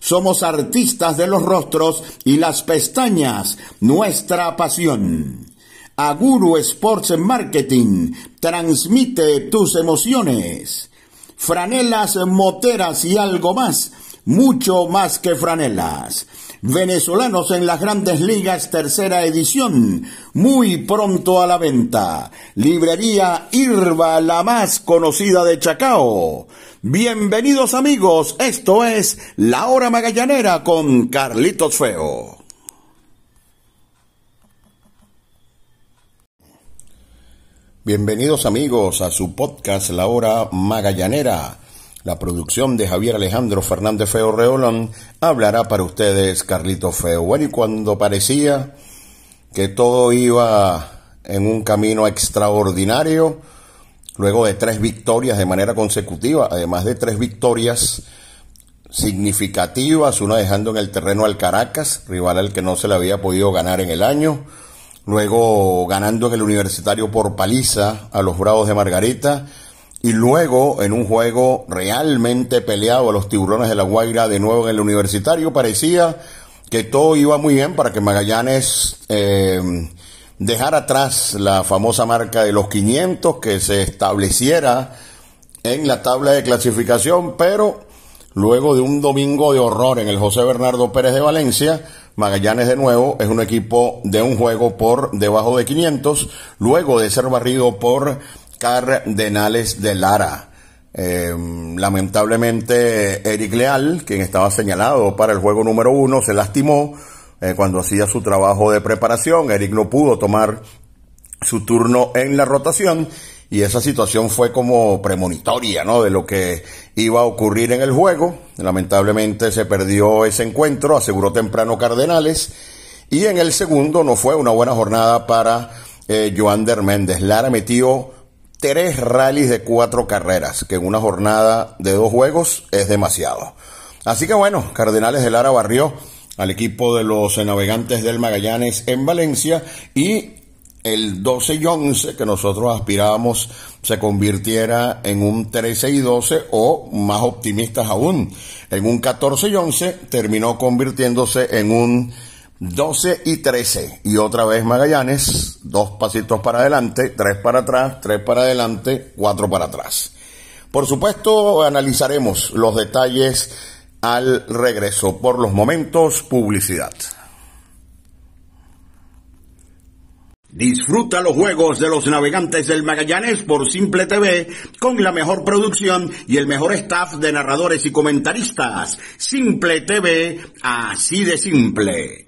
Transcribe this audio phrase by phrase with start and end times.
[0.00, 5.46] somos artistas de los rostros y las pestañas, nuestra pasión.
[5.96, 10.90] Aguru Sports Marketing transmite tus emociones.
[11.36, 13.92] Franelas, moteras y algo más,
[14.24, 16.26] mucho más que franelas.
[16.60, 22.32] Venezolanos en las grandes ligas, tercera edición, muy pronto a la venta.
[22.56, 26.48] Librería Irva, la más conocida de Chacao.
[26.82, 32.38] Bienvenidos amigos, esto es La Hora Magallanera con Carlitos Feo.
[37.84, 41.67] Bienvenidos amigos a su podcast La Hora Magallanera.
[42.08, 47.20] La producción de Javier Alejandro Fernández Feo Reolón hablará para ustedes Carlitos Feo.
[47.20, 48.74] Bueno, y cuando parecía
[49.52, 50.90] que todo iba
[51.24, 53.42] en un camino extraordinario,
[54.16, 58.04] luego de tres victorias de manera consecutiva, además de tres victorias
[58.88, 63.20] significativas, una dejando en el terreno al Caracas, rival al que no se le había
[63.20, 64.46] podido ganar en el año,
[65.04, 69.44] luego ganando en el universitario por paliza a los Bravos de Margarita,
[70.02, 74.68] y luego en un juego realmente peleado a los tiburones de la Guaira de nuevo
[74.68, 76.16] en el universitario, parecía
[76.70, 79.60] que todo iba muy bien para que Magallanes eh,
[80.38, 84.96] dejar atrás la famosa marca de los 500 que se estableciera
[85.62, 87.80] en la tabla de clasificación, pero
[88.34, 91.84] luego de un domingo de horror en el José Bernardo Pérez de Valencia,
[92.14, 96.28] Magallanes de nuevo es un equipo de un juego por debajo de 500,
[96.58, 98.18] luego de ser barrido por
[98.58, 100.50] Cardenales de Lara.
[100.94, 101.32] Eh,
[101.76, 106.94] lamentablemente Eric Leal, quien estaba señalado para el juego número uno, se lastimó
[107.40, 109.50] eh, cuando hacía su trabajo de preparación.
[109.50, 110.62] Eric no pudo tomar
[111.40, 113.08] su turno en la rotación
[113.50, 116.02] y esa situación fue como premonitoria, ¿no?
[116.02, 116.64] De lo que
[116.96, 118.38] iba a ocurrir en el juego.
[118.56, 122.52] Lamentablemente se perdió ese encuentro, aseguró temprano Cardenales.
[123.08, 125.70] Y en el segundo no fue una buena jornada para
[126.08, 127.20] eh, Joander Méndez.
[127.22, 128.10] Lara metió
[128.58, 133.54] tres rallies de cuatro carreras, que en una jornada de dos juegos es demasiado.
[134.04, 135.92] Así que bueno, Cardenales de Lara barrió
[136.36, 139.64] al equipo de los navegantes del Magallanes en Valencia
[139.94, 140.34] y
[140.84, 143.50] el 12 y 11 que nosotros aspirábamos
[143.82, 148.32] se convirtiera en un 13 y 12 o más optimistas aún,
[148.70, 152.12] en un 14 y 11 terminó convirtiéndose en un
[152.60, 158.20] 12 y 13 y otra vez Magallanes, dos pasitos para adelante, tres para atrás, tres
[158.20, 160.12] para adelante, cuatro para atrás.
[160.72, 163.56] Por supuesto, analizaremos los detalles
[164.00, 165.18] al regreso.
[165.18, 166.92] Por los momentos, publicidad.
[170.50, 174.48] Disfruta los juegos de los navegantes del Magallanes por Simple TV
[174.80, 178.98] con la mejor producción y el mejor staff de narradores y comentaristas.
[179.16, 182.27] Simple TV, así de simple.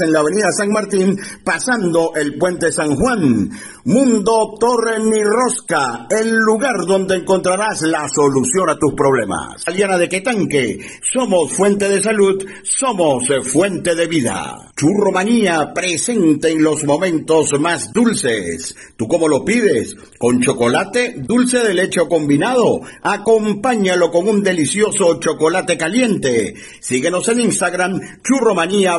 [0.00, 3.50] en la avenida San Martín, pasando el puente San Juan.
[3.84, 9.66] Mundo Tornirrosca, el lugar donde encontrarás la solución a tus problemas.
[9.66, 14.56] Aliana de Quetanque, somos fuente de salud, somos fuente de vida.
[14.76, 18.76] Churromanía presente en los momentos más dulces.
[18.96, 19.96] ¿Tú cómo lo pides?
[20.18, 22.82] ¿Con chocolate, dulce de leche combinado?
[23.02, 26.54] Acompáñalo con un delicioso chocolate caliente.
[26.80, 28.98] Síguenos en Instagram, Churromanía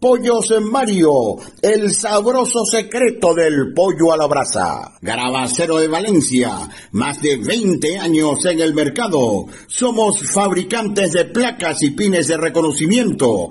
[0.00, 1.10] Pollos en Mario,
[1.60, 4.96] el sabroso secreto del pollo a la brasa.
[5.02, 9.46] Garabacero de Valencia, más de 20 años en el mercado.
[9.66, 13.50] Somos fabricantes de placas y pines de reconocimiento,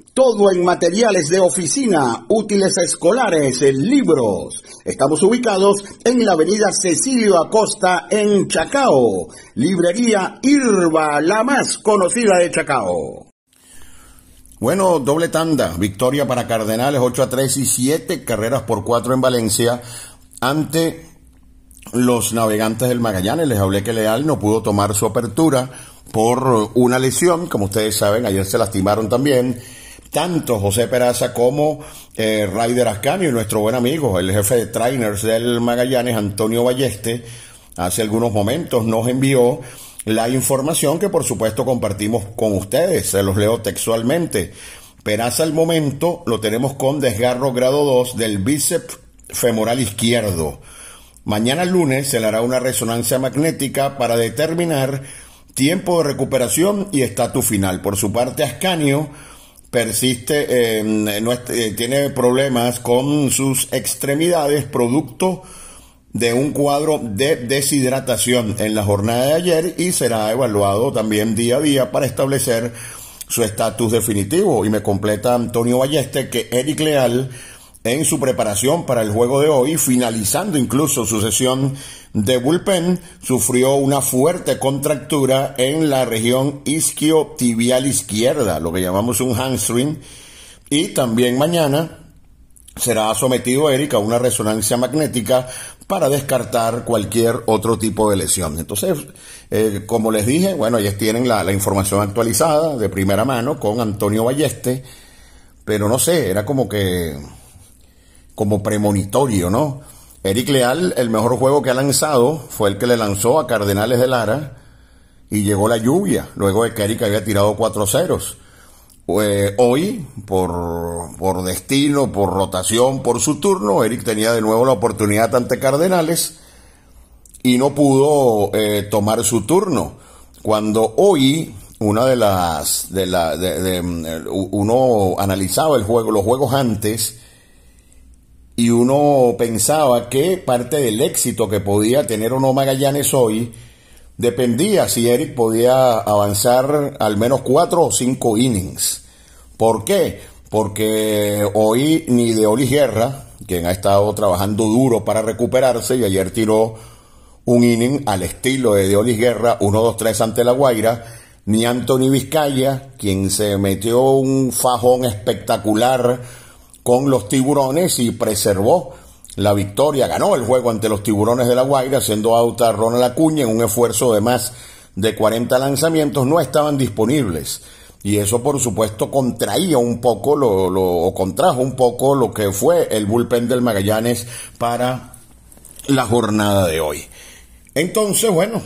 [0.13, 4.61] Todo en materiales de oficina, útiles escolares, libros.
[4.83, 9.29] Estamos ubicados en la avenida Cecilio Acosta en Chacao.
[9.55, 13.27] Librería Irba, la más conocida de Chacao.
[14.59, 19.21] Bueno, doble tanda, victoria para Cardenales 8 a 3 y 7 carreras por 4 en
[19.21, 19.81] Valencia
[20.41, 21.05] ante
[21.93, 23.47] los navegantes del Magallanes.
[23.47, 25.69] Les hablé que Leal no pudo tomar su apertura
[26.11, 29.57] por una lesión, como ustedes saben, ayer se lastimaron también
[30.11, 31.79] tanto José Peraza como
[32.15, 37.23] eh, Ryder Ascanio y nuestro buen amigo, el jefe de trainers del Magallanes, Antonio Balleste,
[37.77, 39.61] hace algunos momentos nos envió
[40.05, 44.51] la información que por supuesto compartimos con ustedes, se los leo textualmente.
[45.03, 48.99] Peraza al momento lo tenemos con desgarro grado 2 del bíceps
[49.29, 50.59] femoral izquierdo.
[51.23, 55.03] Mañana lunes se le hará una resonancia magnética para determinar
[55.53, 57.81] tiempo de recuperación y estatus final.
[57.81, 59.09] Por su parte, Ascanio
[59.71, 60.83] persiste, eh,
[61.49, 65.43] eh, tiene problemas con sus extremidades producto
[66.11, 71.55] de un cuadro de deshidratación en la jornada de ayer y será evaluado también día
[71.55, 72.73] a día para establecer
[73.29, 74.65] su estatus definitivo.
[74.65, 77.29] Y me completa Antonio Balleste que Eric Leal
[77.83, 81.73] en su preparación para el juego de hoy, finalizando incluso su sesión
[82.13, 89.33] de bullpen, sufrió una fuerte contractura en la región isquiotibial izquierda, lo que llamamos un
[89.33, 89.99] hamstring,
[90.69, 91.97] y también mañana
[92.75, 95.47] será sometido Eric a una resonancia magnética
[95.87, 98.57] para descartar cualquier otro tipo de lesión.
[98.59, 98.97] Entonces,
[99.49, 103.81] eh, como les dije, bueno, ellos tienen la, la información actualizada de primera mano con
[103.81, 104.83] Antonio Balleste,
[105.65, 107.17] pero no sé, era como que
[108.41, 109.81] como premonitorio, ¿no?
[110.23, 113.99] Eric Leal, el mejor juego que ha lanzado fue el que le lanzó a Cardenales
[113.99, 114.57] de Lara
[115.29, 118.37] y llegó la lluvia, luego de que Eric había tirado cuatro ceros.
[119.05, 124.71] Pues, hoy, por, por destino, por rotación, por su turno, Eric tenía de nuevo la
[124.71, 126.39] oportunidad ante Cardenales
[127.43, 129.97] y no pudo eh, tomar su turno.
[130.41, 136.55] Cuando hoy una de las de la de, mm, uno analizaba el juego los juegos
[136.55, 137.20] antes
[138.61, 143.51] y uno pensaba que parte del éxito que podía tener uno Magallanes hoy
[144.17, 149.05] dependía si Eric podía avanzar al menos cuatro o cinco innings.
[149.57, 150.21] ¿Por qué?
[150.51, 156.29] Porque hoy ni de Oli Guerra, quien ha estado trabajando duro para recuperarse y ayer
[156.29, 156.75] tiró
[157.45, 161.03] un inning al estilo de Deolis Guerra, 1-2-3 ante la Guaira,
[161.45, 166.21] ni Anthony Vizcaya, quien se metió un fajón espectacular
[166.83, 168.93] con los tiburones y preservó
[169.35, 173.43] la victoria, ganó el juego ante los tiburones de la Guaira, siendo auta Ronald Acuña
[173.43, 174.53] en un esfuerzo de más
[174.95, 177.61] de 40 lanzamientos, no estaban disponibles.
[178.03, 182.51] Y eso, por supuesto, contraía un poco, lo, lo, o contrajo un poco lo que
[182.51, 185.13] fue el bullpen del Magallanes para
[185.87, 187.05] la jornada de hoy.
[187.75, 188.61] Entonces, bueno,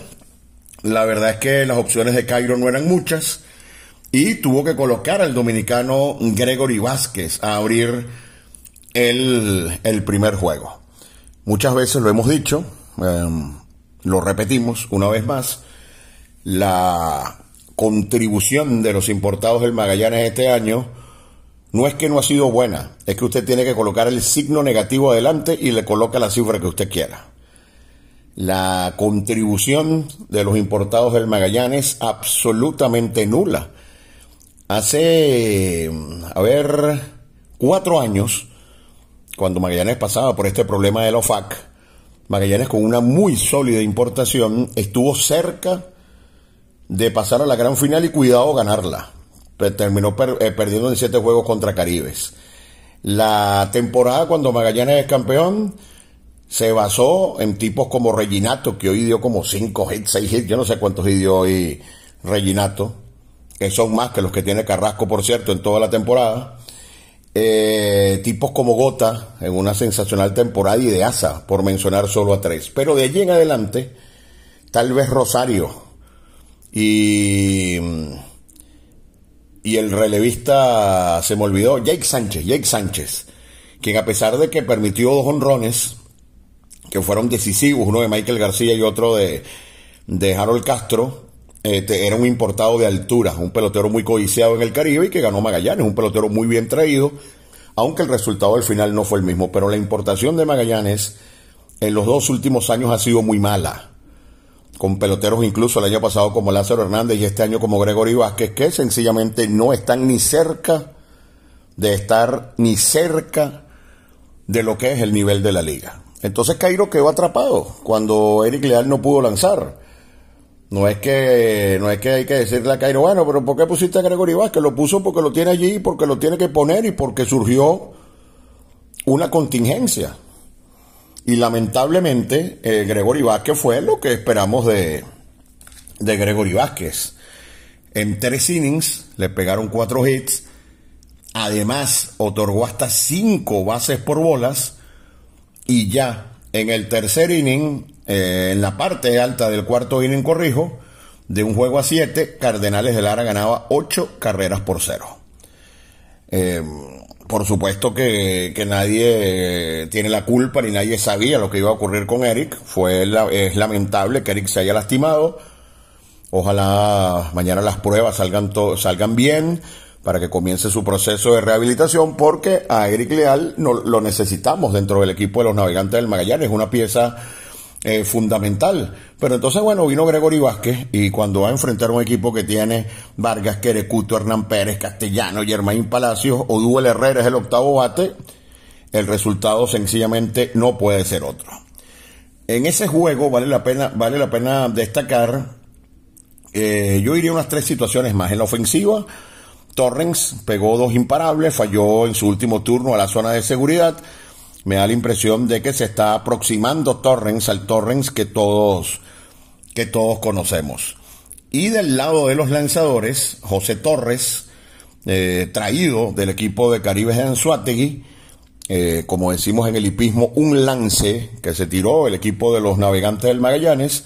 [0.83, 3.41] la verdad es que las opciones de Cairo no eran muchas
[4.17, 8.07] y tuvo que colocar al dominicano Gregory Vázquez a abrir
[8.93, 10.79] el, primer juego.
[11.43, 12.63] Muchas veces lo hemos dicho,
[12.97, 13.25] eh,
[14.03, 15.63] lo repetimos una vez más,
[16.45, 17.43] la
[17.75, 20.87] contribución de los importados del Magallanes este año
[21.73, 24.63] no es que no ha sido buena, es que usted tiene que colocar el signo
[24.63, 27.25] negativo adelante y le coloca la cifra que usted quiera.
[28.37, 33.71] La contribución de los importados del Magallanes absolutamente nula
[34.67, 35.91] Hace,
[36.33, 36.99] a ver,
[37.59, 38.47] cuatro años,
[39.37, 41.55] cuando Magallanes pasaba por este problema de la OFAC,
[42.29, 45.85] Magallanes con una muy sólida importación estuvo cerca
[46.87, 49.11] de pasar a la gran final y cuidado ganarla.
[49.77, 52.33] Terminó eh, perdiendo en siete juegos contra Caribes.
[53.03, 55.75] La temporada cuando Magallanes es campeón
[56.47, 60.57] se basó en tipos como Reginato, que hoy dio como cinco hits, seis hits, yo
[60.57, 61.83] no sé cuántos hits dio hoy
[62.23, 63.04] Reginato
[63.57, 66.57] que son más que los que tiene Carrasco, por cierto, en toda la temporada.
[67.37, 72.41] Eh, tipos como Gota en una sensacional temporada y de Asa, por mencionar solo a
[72.41, 72.69] tres.
[72.69, 73.93] Pero de allí en adelante,
[74.71, 75.83] tal vez Rosario
[76.71, 77.77] y,
[79.63, 83.25] y el relevista, se me olvidó, Jake Sánchez, Jake Sánchez,
[83.81, 85.95] quien a pesar de que permitió dos honrones,
[86.89, 89.43] que fueron decisivos, uno de Michael García y otro de,
[90.07, 91.24] de Harold Castro,
[91.65, 95.19] este, era un importado de altura, un pelotero muy codiciado en el Caribe y que
[95.19, 97.11] ganó Magallanes, un pelotero muy bien traído,
[97.75, 99.51] aunque el resultado al final no fue el mismo.
[99.51, 101.15] Pero la importación de Magallanes
[101.79, 103.89] en los dos últimos años ha sido muy mala,
[104.77, 108.51] con peloteros incluso el año pasado como Lázaro Hernández y este año como Gregory Vázquez,
[108.51, 110.91] que sencillamente no están ni cerca
[111.77, 113.63] de estar ni cerca
[114.45, 116.03] de lo que es el nivel de la liga.
[116.21, 119.84] Entonces Cairo quedó atrapado cuando Eric Leal no pudo lanzar.
[120.69, 123.65] No es que no es que hay que decirle a Cairo, bueno, pero ¿por qué
[123.65, 124.63] pusiste a Gregory Vázquez?
[124.63, 127.91] Lo puso porque lo tiene allí, porque lo tiene que poner y porque surgió
[129.05, 130.17] una contingencia.
[131.25, 135.03] Y lamentablemente, eh, Gregory Vázquez fue lo que esperamos de,
[135.99, 137.15] de Gregory Vázquez.
[137.93, 140.43] En tres innings le pegaron cuatro hits.
[141.33, 144.77] Además, otorgó hasta cinco bases por bolas.
[145.65, 150.79] Y ya en el tercer inning eh, en la parte alta del cuarto inning, corrijo,
[151.27, 155.17] de un juego a siete, Cardenales de Lara ganaba ocho carreras por cero.
[156.29, 156.61] Eh,
[157.27, 161.73] por supuesto que, que, nadie tiene la culpa ni nadie sabía lo que iba a
[161.73, 162.55] ocurrir con Eric.
[162.63, 165.39] Fue es lamentable que Eric se haya lastimado.
[166.29, 169.61] Ojalá mañana las pruebas salgan, salgan bien
[170.03, 174.99] para que comience su proceso de rehabilitación porque a Eric Leal no, lo necesitamos dentro
[175.01, 176.47] del equipo de los navegantes del Magallanes.
[176.47, 177.15] Es una pieza
[177.87, 178.95] eh, fundamental.
[179.19, 182.87] Pero entonces, bueno, vino Gregory Vázquez y cuando va a enfrentar un equipo que tiene
[183.15, 188.13] Vargas, Querecuto, Hernán Pérez, Castellano, Germain Palacios o Duel Herrera es el octavo bate,
[188.91, 191.51] el resultado sencillamente no puede ser otro.
[192.47, 195.51] En ese juego vale la pena, vale la pena destacar,
[196.53, 198.31] eh, yo iría unas tres situaciones más.
[198.31, 199.05] En la ofensiva,
[199.75, 203.95] Torrens pegó dos imparables, falló en su último turno a la zona de seguridad
[204.65, 208.99] me da la impresión de que se está aproximando Torrens al Torrens que todos,
[209.73, 210.97] que todos conocemos.
[211.51, 214.47] Y del lado de los lanzadores, José Torres,
[215.05, 218.03] eh, traído del equipo de Caribe en Suátegui,
[218.67, 222.79] eh, como decimos en el hipismo, un lance que se tiró el equipo de los
[222.79, 224.03] navegantes del Magallanes,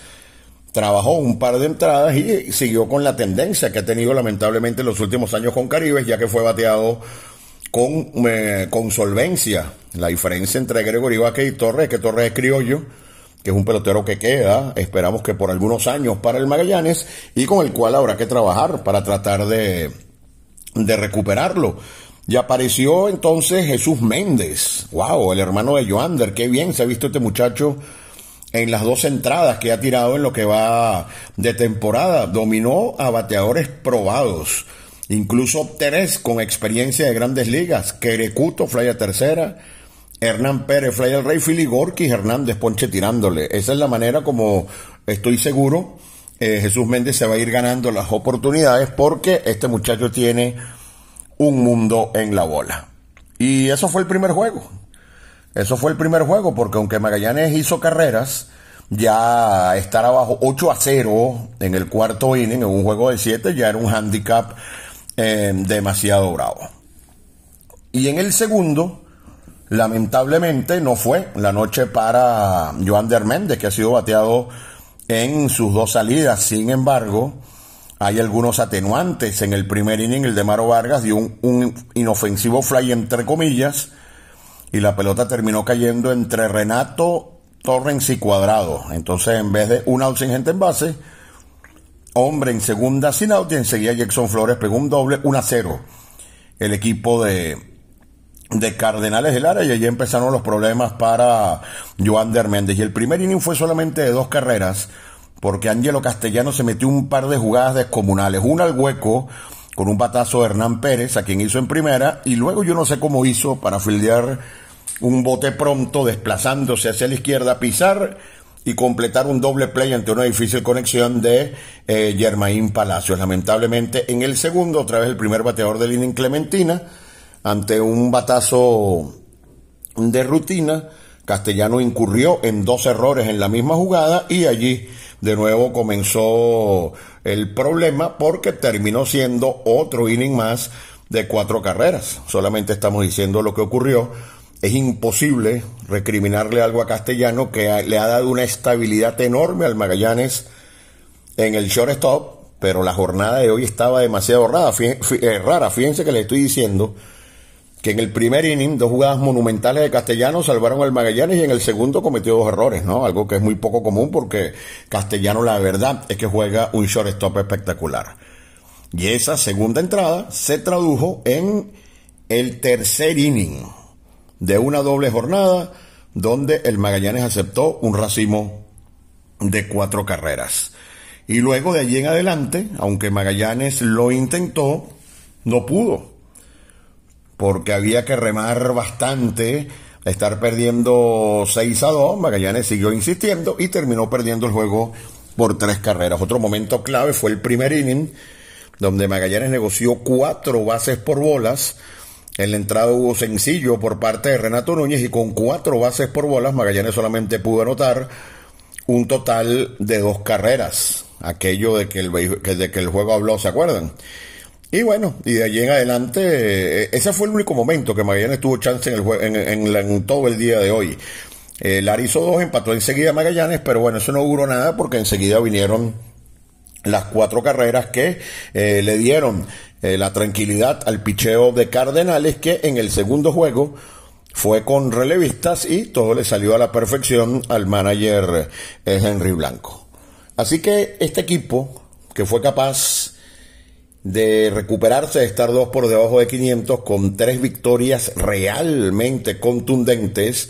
[0.73, 4.87] trabajó un par de entradas y siguió con la tendencia que ha tenido lamentablemente en
[4.87, 6.99] los últimos años con Caribe, ya que fue bateado
[7.71, 9.73] con, eh, con solvencia.
[9.93, 12.83] La diferencia entre Gregory Vázquez y Torres es que Torres es criollo,
[13.43, 17.45] que es un pelotero que queda, esperamos que por algunos años para el Magallanes, y
[17.45, 19.91] con el cual habrá que trabajar para tratar de,
[20.75, 21.77] de recuperarlo.
[22.27, 27.07] Y apareció entonces Jesús Méndez, wow, el hermano de Joander, qué bien se ha visto
[27.07, 27.77] este muchacho
[28.51, 31.07] en las dos entradas que ha tirado en lo que va
[31.38, 32.27] de temporada.
[32.27, 34.65] Dominó a bateadores probados.
[35.09, 39.57] Incluso Teres con experiencia de grandes ligas, Querecuto, Flaya tercera,
[40.21, 43.47] Hernán Pérez, Flaya el Rey, Fili Gorky, Hernández Ponche tirándole.
[43.51, 44.67] Esa es la manera como
[45.05, 45.97] estoy seguro
[46.39, 50.55] eh, Jesús Méndez se va a ir ganando las oportunidades porque este muchacho tiene
[51.37, 52.87] un mundo en la bola.
[53.37, 54.69] Y eso fue el primer juego.
[55.53, 58.47] Eso fue el primer juego porque aunque Magallanes hizo carreras,
[58.89, 63.53] ya estar abajo 8 a 0 en el cuarto inning en un juego de 7
[63.53, 64.55] ya era un handicap
[65.21, 66.61] eh, demasiado bravo.
[67.91, 69.03] Y en el segundo,
[69.67, 74.47] lamentablemente no fue la noche para Joan Méndez, que ha sido bateado
[75.09, 76.41] en sus dos salidas.
[76.41, 77.33] Sin embargo,
[77.99, 79.41] hay algunos atenuantes.
[79.41, 83.89] En el primer inning, el de Maro Vargas dio un, un inofensivo fly entre comillas
[84.71, 88.86] y la pelota terminó cayendo entre Renato Torrens y Cuadrado.
[88.93, 90.95] Entonces, en vez de un out sin gente en base,
[92.13, 95.80] hombre en segunda sin out y enseguida Jackson Flores pegó un doble 1 a 0.
[96.60, 97.58] El equipo de,
[98.50, 101.62] de Cardenales del Área y allí empezaron los problemas para
[102.04, 102.78] Joan Méndez.
[102.78, 104.89] Y el primer inning fue solamente de dos carreras
[105.39, 108.41] porque Angelo Castellano se metió un par de jugadas descomunales.
[108.43, 109.28] Una al hueco
[109.76, 112.86] con un batazo de Hernán Pérez, a quien hizo en primera, y luego yo no
[112.86, 114.39] sé cómo hizo para fildear
[115.00, 118.17] un bote pronto desplazándose hacia la izquierda, pisar
[118.69, 121.55] y completar un doble play ante una difícil conexión de
[121.88, 123.17] eh, Germain Palacios.
[123.17, 126.84] Lamentablemente, en el segundo, otra vez el primer bateador de inning Clementina,
[127.41, 129.15] ante un batazo
[129.95, 130.89] de rutina,
[131.25, 134.88] Castellano incurrió en dos errores en la misma jugada y allí
[135.19, 140.69] de nuevo comenzó el problema porque terminó siendo otro inning más
[141.10, 142.21] de cuatro carreras.
[142.27, 144.12] Solamente estamos diciendo lo que ocurrió
[144.62, 150.48] es imposible recriminarle algo a Castellano que le ha dado una estabilidad enorme al Magallanes
[151.38, 154.74] en el shortstop, pero la jornada de hoy estaba demasiado rara.
[154.80, 155.69] Eh, rara.
[155.69, 156.93] Fíjense que le estoy diciendo
[157.82, 161.52] que en el primer inning dos jugadas monumentales de Castellano salvaron al Magallanes y en
[161.52, 163.06] el segundo cometió dos errores, ¿no?
[163.06, 164.52] Algo que es muy poco común porque
[164.89, 168.17] Castellano la verdad es que juega un shortstop espectacular.
[168.91, 171.72] Y esa segunda entrada se tradujo en
[172.28, 173.78] el tercer inning
[174.39, 175.73] de una doble jornada
[176.13, 178.65] donde el Magallanes aceptó un racimo
[179.39, 180.71] de cuatro carreras.
[181.28, 184.89] Y luego de allí en adelante, aunque Magallanes lo intentó,
[185.43, 186.12] no pudo,
[187.38, 189.67] porque había que remar bastante,
[190.06, 194.93] estar perdiendo 6 a 2, Magallanes siguió insistiendo y terminó perdiendo el juego
[195.36, 196.21] por tres carreras.
[196.21, 198.12] Otro momento clave fue el primer inning,
[198.80, 201.78] donde Magallanes negoció cuatro bases por bolas,
[202.39, 206.25] en la entrada hubo sencillo por parte de Renato Núñez y con cuatro bases por
[206.25, 208.08] bolas Magallanes solamente pudo anotar
[208.88, 211.04] un total de dos carreras.
[211.19, 213.91] Aquello de que el, de que el juego habló, ¿se acuerdan?
[214.71, 216.21] Y bueno, y de allí en adelante,
[216.84, 220.30] eh, ese fue el único momento que Magallanes tuvo chance en, el en, en, todo
[220.30, 220.97] el día de hoy.
[221.60, 225.41] Eh, Lar hizo dos, empató enseguida Magallanes, pero bueno, eso no duró nada porque enseguida
[225.41, 225.93] vinieron
[226.83, 228.19] las cuatro carreras que
[228.53, 229.45] eh, le dieron
[229.81, 233.75] eh, la tranquilidad al picheo de Cardenales que en el segundo juego
[234.33, 238.49] fue con relevistas y todo le salió a la perfección al manager
[238.85, 239.87] eh, Henry Blanco.
[240.37, 243.15] Así que este equipo que fue capaz
[244.03, 250.49] de recuperarse, de estar dos por debajo de 500 con tres victorias realmente contundentes,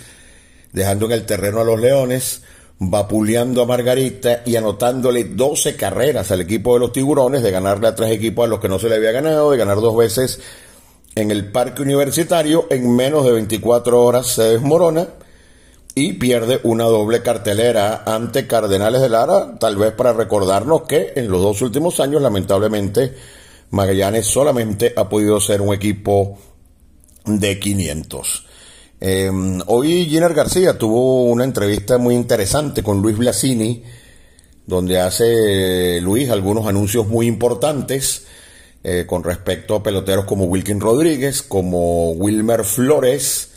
[0.72, 2.44] dejando en el terreno a los Leones,
[2.80, 7.96] vapuleando a Margarita y anotándole 12 carreras al equipo de los tiburones, de ganarle a
[7.96, 10.40] tres equipos a los que no se le había ganado, de ganar dos veces
[11.16, 15.08] en el parque universitario, en menos de 24 horas se desmorona
[15.94, 21.30] y pierde una doble cartelera ante Cardenales de Lara, tal vez para recordarnos que en
[21.30, 23.14] los dos últimos años, lamentablemente,
[23.72, 26.38] Magallanes solamente ha podido ser un equipo
[27.26, 28.46] de 500.
[29.02, 33.82] Em, hoy Giner García tuvo una entrevista muy interesante con Luis Blasini,
[34.66, 38.26] donde hace Luis algunos anuncios muy importantes
[38.84, 43.52] eh, con respecto a peloteros como Wilkin Rodríguez, como Wilmer Flores,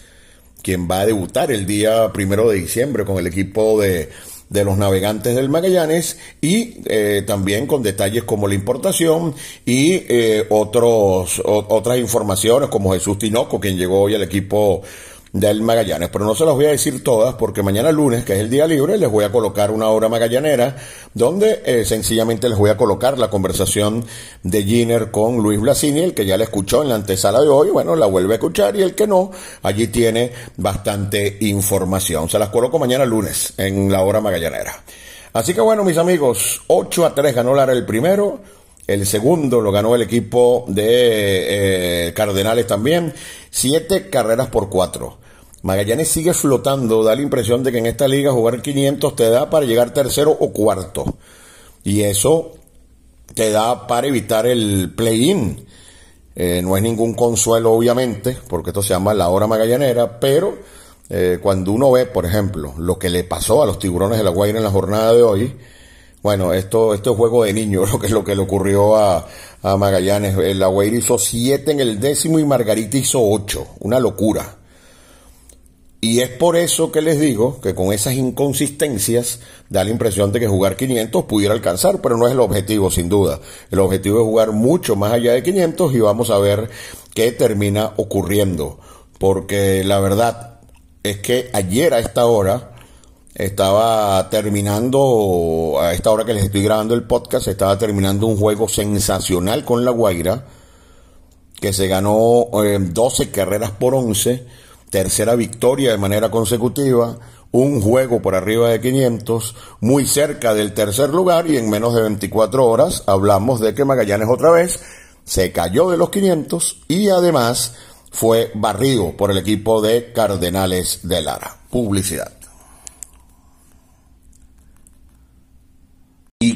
[0.62, 4.10] quien va a debutar el día primero de diciembre con el equipo de,
[4.52, 10.46] de los navegantes del Magallanes y eh, también con detalles como la importación y eh,
[10.50, 14.82] otros, otras informaciones como Jesús Tinoco, quien llegó hoy al equipo
[15.32, 16.10] del Magallanes.
[16.10, 18.66] Pero no se las voy a decir todas porque mañana lunes, que es el día
[18.66, 20.76] libre, les voy a colocar una hora magallanera
[21.14, 24.04] donde eh, sencillamente les voy a colocar la conversación
[24.42, 27.70] de Giner con Luis Blasini, el que ya la escuchó en la antesala de hoy,
[27.70, 29.30] bueno, la vuelve a escuchar y el que no,
[29.62, 32.28] allí tiene bastante información.
[32.28, 34.82] Se las coloco mañana lunes en la hora magallanera.
[35.32, 38.40] Así que bueno, mis amigos, 8 a 3 ganó Lara el primero.
[38.86, 43.14] El segundo lo ganó el equipo de eh, Cardenales también.
[43.50, 45.18] Siete carreras por cuatro.
[45.62, 49.48] Magallanes sigue flotando, da la impresión de que en esta liga jugar 500 te da
[49.48, 51.04] para llegar tercero o cuarto.
[51.84, 52.52] Y eso
[53.34, 55.64] te da para evitar el play-in.
[56.34, 60.58] Eh, no es ningún consuelo, obviamente, porque esto se llama la hora magallanera, pero
[61.08, 64.30] eh, cuando uno ve, por ejemplo, lo que le pasó a los tiburones de la
[64.30, 65.56] Guaira en la jornada de hoy,
[66.22, 69.26] bueno, esto, esto es juego de niños, lo que lo que le ocurrió a,
[69.62, 70.56] a Magallanes.
[70.56, 73.66] La Guaira hizo siete en el décimo y Margarita hizo ocho.
[73.80, 74.58] Una locura.
[76.04, 80.40] Y es por eso que les digo que con esas inconsistencias da la impresión de
[80.40, 83.38] que jugar 500 pudiera alcanzar, pero no es el objetivo sin duda.
[83.70, 86.70] El objetivo es jugar mucho más allá de 500 y vamos a ver
[87.14, 88.80] qué termina ocurriendo.
[89.20, 90.58] Porque la verdad
[91.04, 92.71] es que ayer a esta hora
[93.34, 98.68] estaba terminando, a esta hora que les estoy grabando el podcast, estaba terminando un juego
[98.68, 100.46] sensacional con La Guaira,
[101.60, 104.46] que se ganó 12 eh, carreras por 11
[104.92, 107.16] tercera victoria de manera consecutiva,
[107.50, 112.02] un juego por arriba de 500, muy cerca del tercer lugar y en menos de
[112.02, 114.80] 24 horas hablamos de que Magallanes otra vez
[115.24, 117.74] se cayó de los 500 y además
[118.10, 121.56] fue barrido por el equipo de Cardenales de Lara.
[121.70, 122.41] Publicidad.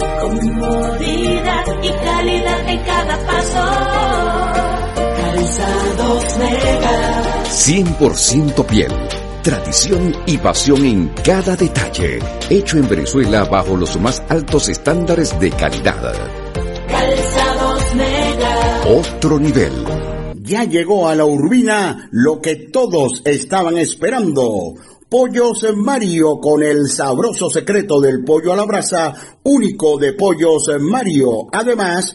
[0.00, 3.64] Comodidad y calidad en cada paso.
[5.16, 7.22] Calzados Mega.
[7.44, 8.92] 100% piel.
[9.42, 12.18] Tradición y pasión en cada detalle.
[12.48, 16.14] Hecho en Venezuela bajo los más altos estándares de calidad.
[16.88, 18.82] Calzados Mega.
[18.88, 19.84] Otro nivel.
[20.36, 24.74] Ya llegó a la urbina lo que todos estaban esperando
[25.10, 31.48] Pollos Mario con el sabroso secreto del pollo a la brasa, único de Pollos Mario.
[31.50, 32.14] Además,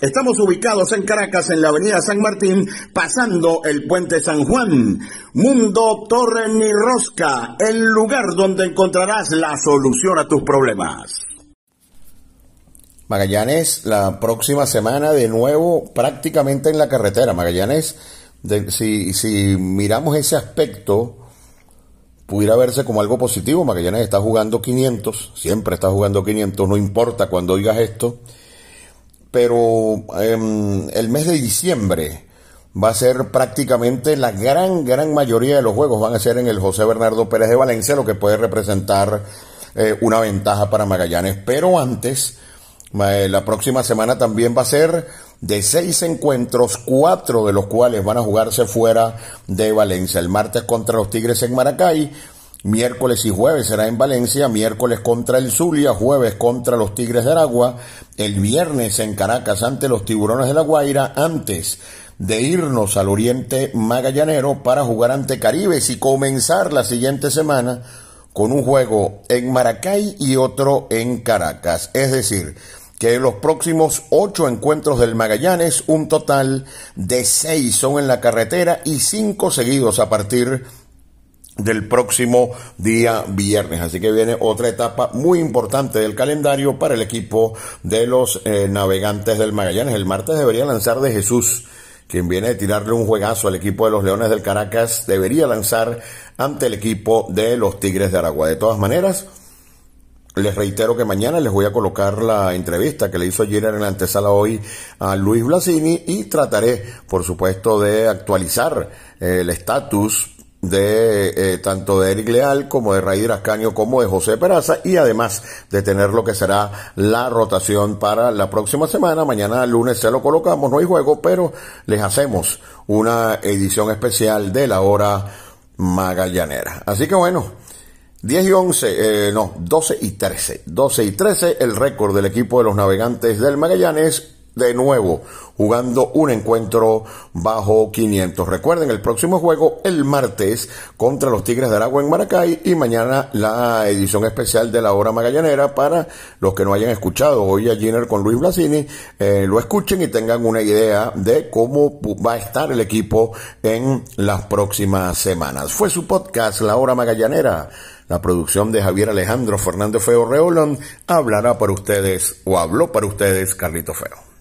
[0.00, 4.98] Estamos ubicados en Caracas en la avenida San Martín, pasando el puente San Juan.
[5.34, 11.12] Mundo Torre ni Rosca, el lugar donde encontrarás la solución a tus problemas.
[13.08, 17.32] Magallanes, la próxima semana de nuevo prácticamente en la carretera.
[17.32, 17.96] Magallanes,
[18.68, 21.16] si, si miramos ese aspecto,
[22.26, 23.64] pudiera verse como algo positivo.
[23.64, 28.20] Magallanes está jugando 500, siempre está jugando 500, no importa cuando oigas esto
[29.34, 32.24] pero em, el mes de diciembre
[32.80, 36.46] va a ser prácticamente la gran, gran mayoría de los juegos van a ser en
[36.46, 39.24] el José Bernardo Pérez de Valencia, lo que puede representar
[39.74, 41.36] eh, una ventaja para Magallanes.
[41.44, 42.36] Pero antes,
[42.92, 45.08] la próxima semana también va a ser
[45.40, 49.16] de seis encuentros, cuatro de los cuales van a jugarse fuera
[49.48, 50.20] de Valencia.
[50.20, 52.12] El martes contra los Tigres en Maracay,
[52.64, 57.32] Miércoles y jueves será en Valencia, miércoles contra el Zulia, jueves contra los Tigres de
[57.32, 57.76] Aragua,
[58.16, 61.78] el viernes en Caracas ante los Tiburones de la Guaira, antes
[62.16, 67.82] de irnos al Oriente Magallanero para jugar ante Caribes y comenzar la siguiente semana
[68.32, 71.90] con un juego en Maracay y otro en Caracas.
[71.92, 72.56] Es decir,
[72.98, 76.64] que los próximos ocho encuentros del Magallanes, un total
[76.96, 80.83] de seis son en la carretera y cinco seguidos a partir de
[81.56, 83.80] del próximo día viernes.
[83.80, 88.66] Así que viene otra etapa muy importante del calendario para el equipo de los eh,
[88.68, 89.94] navegantes del Magallanes.
[89.94, 91.66] El martes debería lanzar de Jesús,
[92.08, 96.00] quien viene a tirarle un juegazo al equipo de los Leones del Caracas, debería lanzar
[96.36, 98.48] ante el equipo de los Tigres de Aragua.
[98.48, 99.26] De todas maneras,
[100.34, 103.80] les reitero que mañana les voy a colocar la entrevista que le hizo ayer en
[103.80, 104.60] la antesala hoy
[104.98, 108.90] a Luis Blasini y trataré, por supuesto, de actualizar
[109.20, 110.34] eh, el estatus
[110.68, 114.96] de eh, tanto de Eric Leal como de Raider Ascaño como de José Peraza y
[114.96, 119.24] además de tener lo que será la rotación para la próxima semana.
[119.24, 121.52] Mañana lunes se lo colocamos, no hay juego, pero
[121.86, 125.26] les hacemos una edición especial de la hora
[125.76, 126.82] magallanera.
[126.86, 127.44] Así que bueno,
[128.22, 130.62] 10 y 11, eh, no, 12 y 13.
[130.66, 135.22] 12 y 13, el récord del equipo de los navegantes del Magallanes de nuevo
[135.56, 138.48] jugando un encuentro bajo 500.
[138.48, 143.30] Recuerden, el próximo juego el martes contra los Tigres de Aragua en Maracay y mañana
[143.32, 146.08] la edición especial de la hora magallanera para
[146.40, 148.86] los que no hayan escuchado hoy a Giner con Luis Blasini,
[149.18, 154.04] eh, lo escuchen y tengan una idea de cómo va a estar el equipo en
[154.16, 155.72] las próximas semanas.
[155.72, 157.68] Fue su podcast La Hora Magallanera.
[158.06, 163.54] La producción de Javier Alejandro Fernández Feo Reolón hablará para ustedes o habló para ustedes
[163.54, 164.33] Carlito Feo.